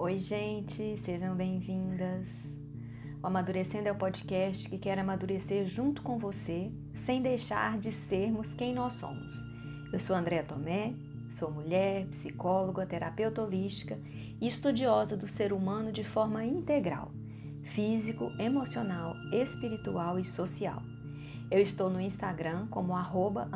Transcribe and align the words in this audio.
Oi, 0.00 0.16
gente, 0.16 0.96
sejam 0.98 1.34
bem-vindas. 1.34 2.28
O 3.20 3.26
Amadurecendo 3.26 3.88
é 3.88 3.90
o 3.90 3.96
podcast 3.96 4.68
que 4.68 4.78
quer 4.78 4.96
amadurecer 4.96 5.66
junto 5.66 6.02
com 6.02 6.20
você, 6.20 6.70
sem 6.94 7.20
deixar 7.20 7.80
de 7.80 7.90
sermos 7.90 8.54
quem 8.54 8.72
nós 8.72 8.94
somos. 8.94 9.34
Eu 9.92 9.98
sou 9.98 10.14
Andréa 10.14 10.44
Tomé, 10.44 10.94
sou 11.30 11.50
mulher, 11.50 12.06
psicóloga, 12.06 12.86
terapeuta 12.86 13.42
holística 13.42 13.98
e 14.40 14.46
estudiosa 14.46 15.16
do 15.16 15.26
ser 15.26 15.52
humano 15.52 15.90
de 15.90 16.04
forma 16.04 16.44
integral, 16.44 17.10
físico, 17.74 18.30
emocional, 18.38 19.16
espiritual 19.32 20.16
e 20.16 20.22
social. 20.22 20.80
Eu 21.50 21.60
estou 21.60 21.90
no 21.90 22.00
Instagram 22.00 22.68
como 22.68 22.94
arroba 22.94 23.48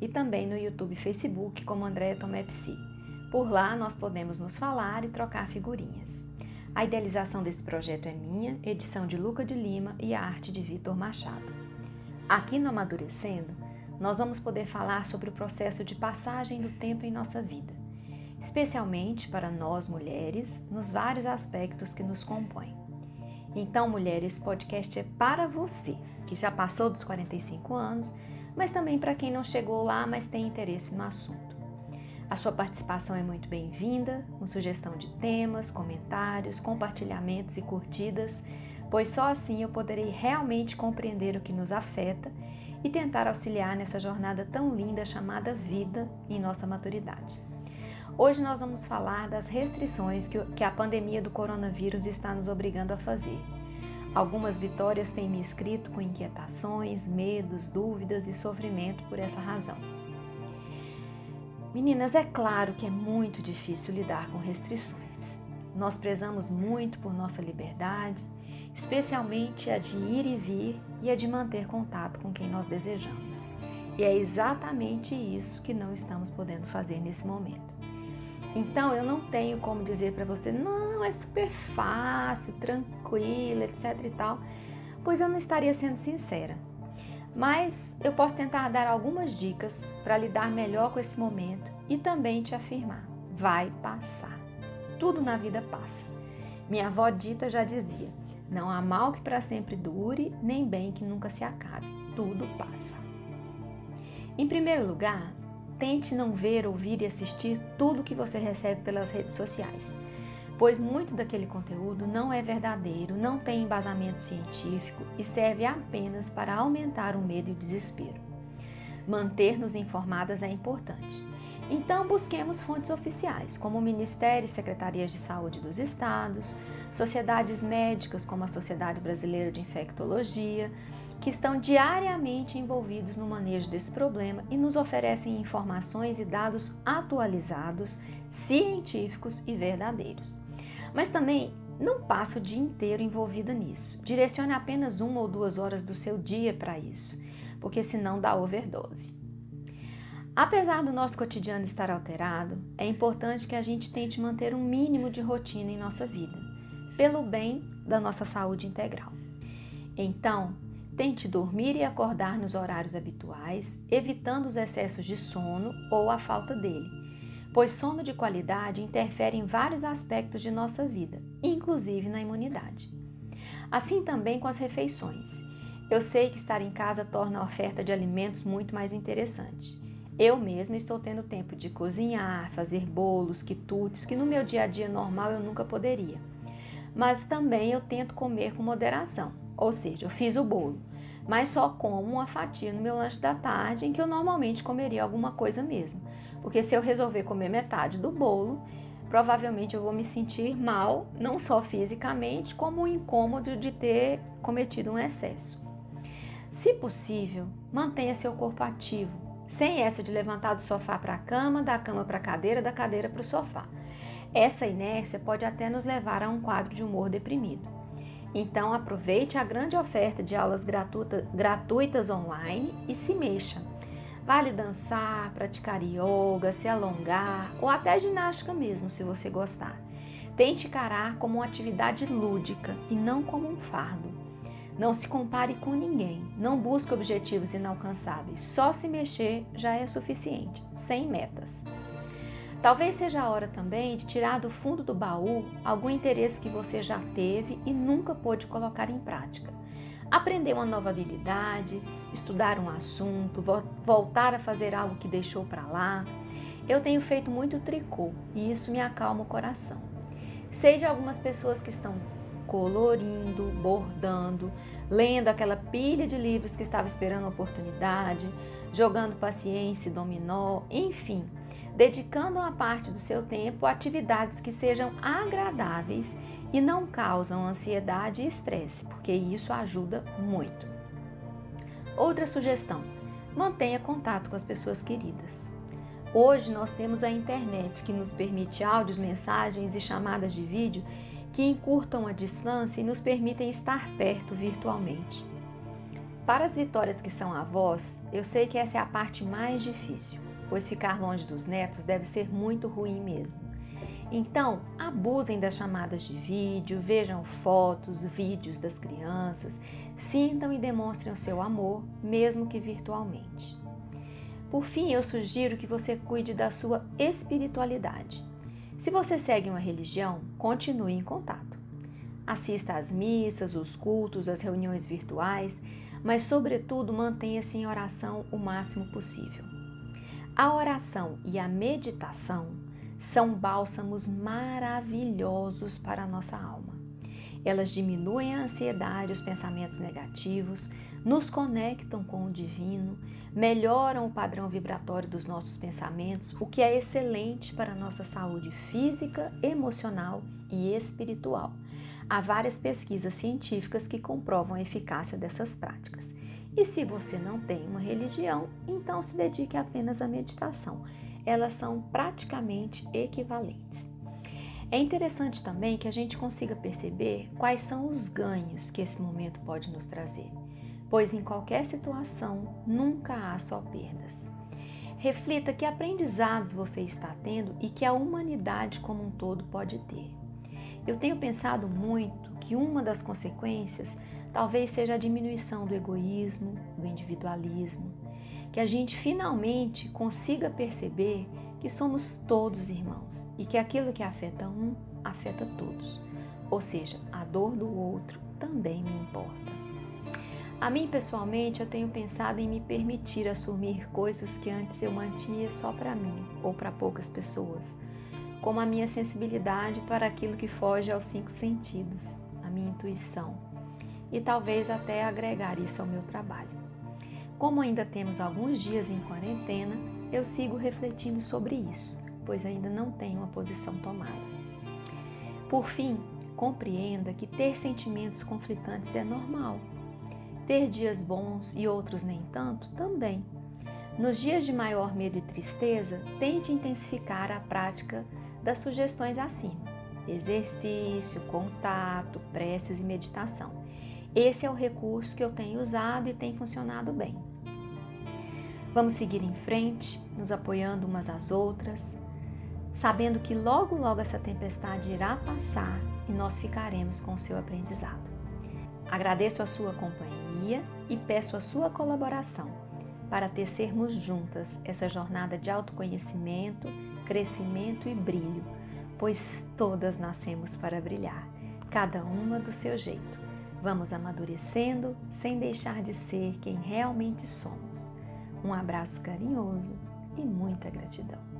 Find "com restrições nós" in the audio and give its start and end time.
64.30-65.96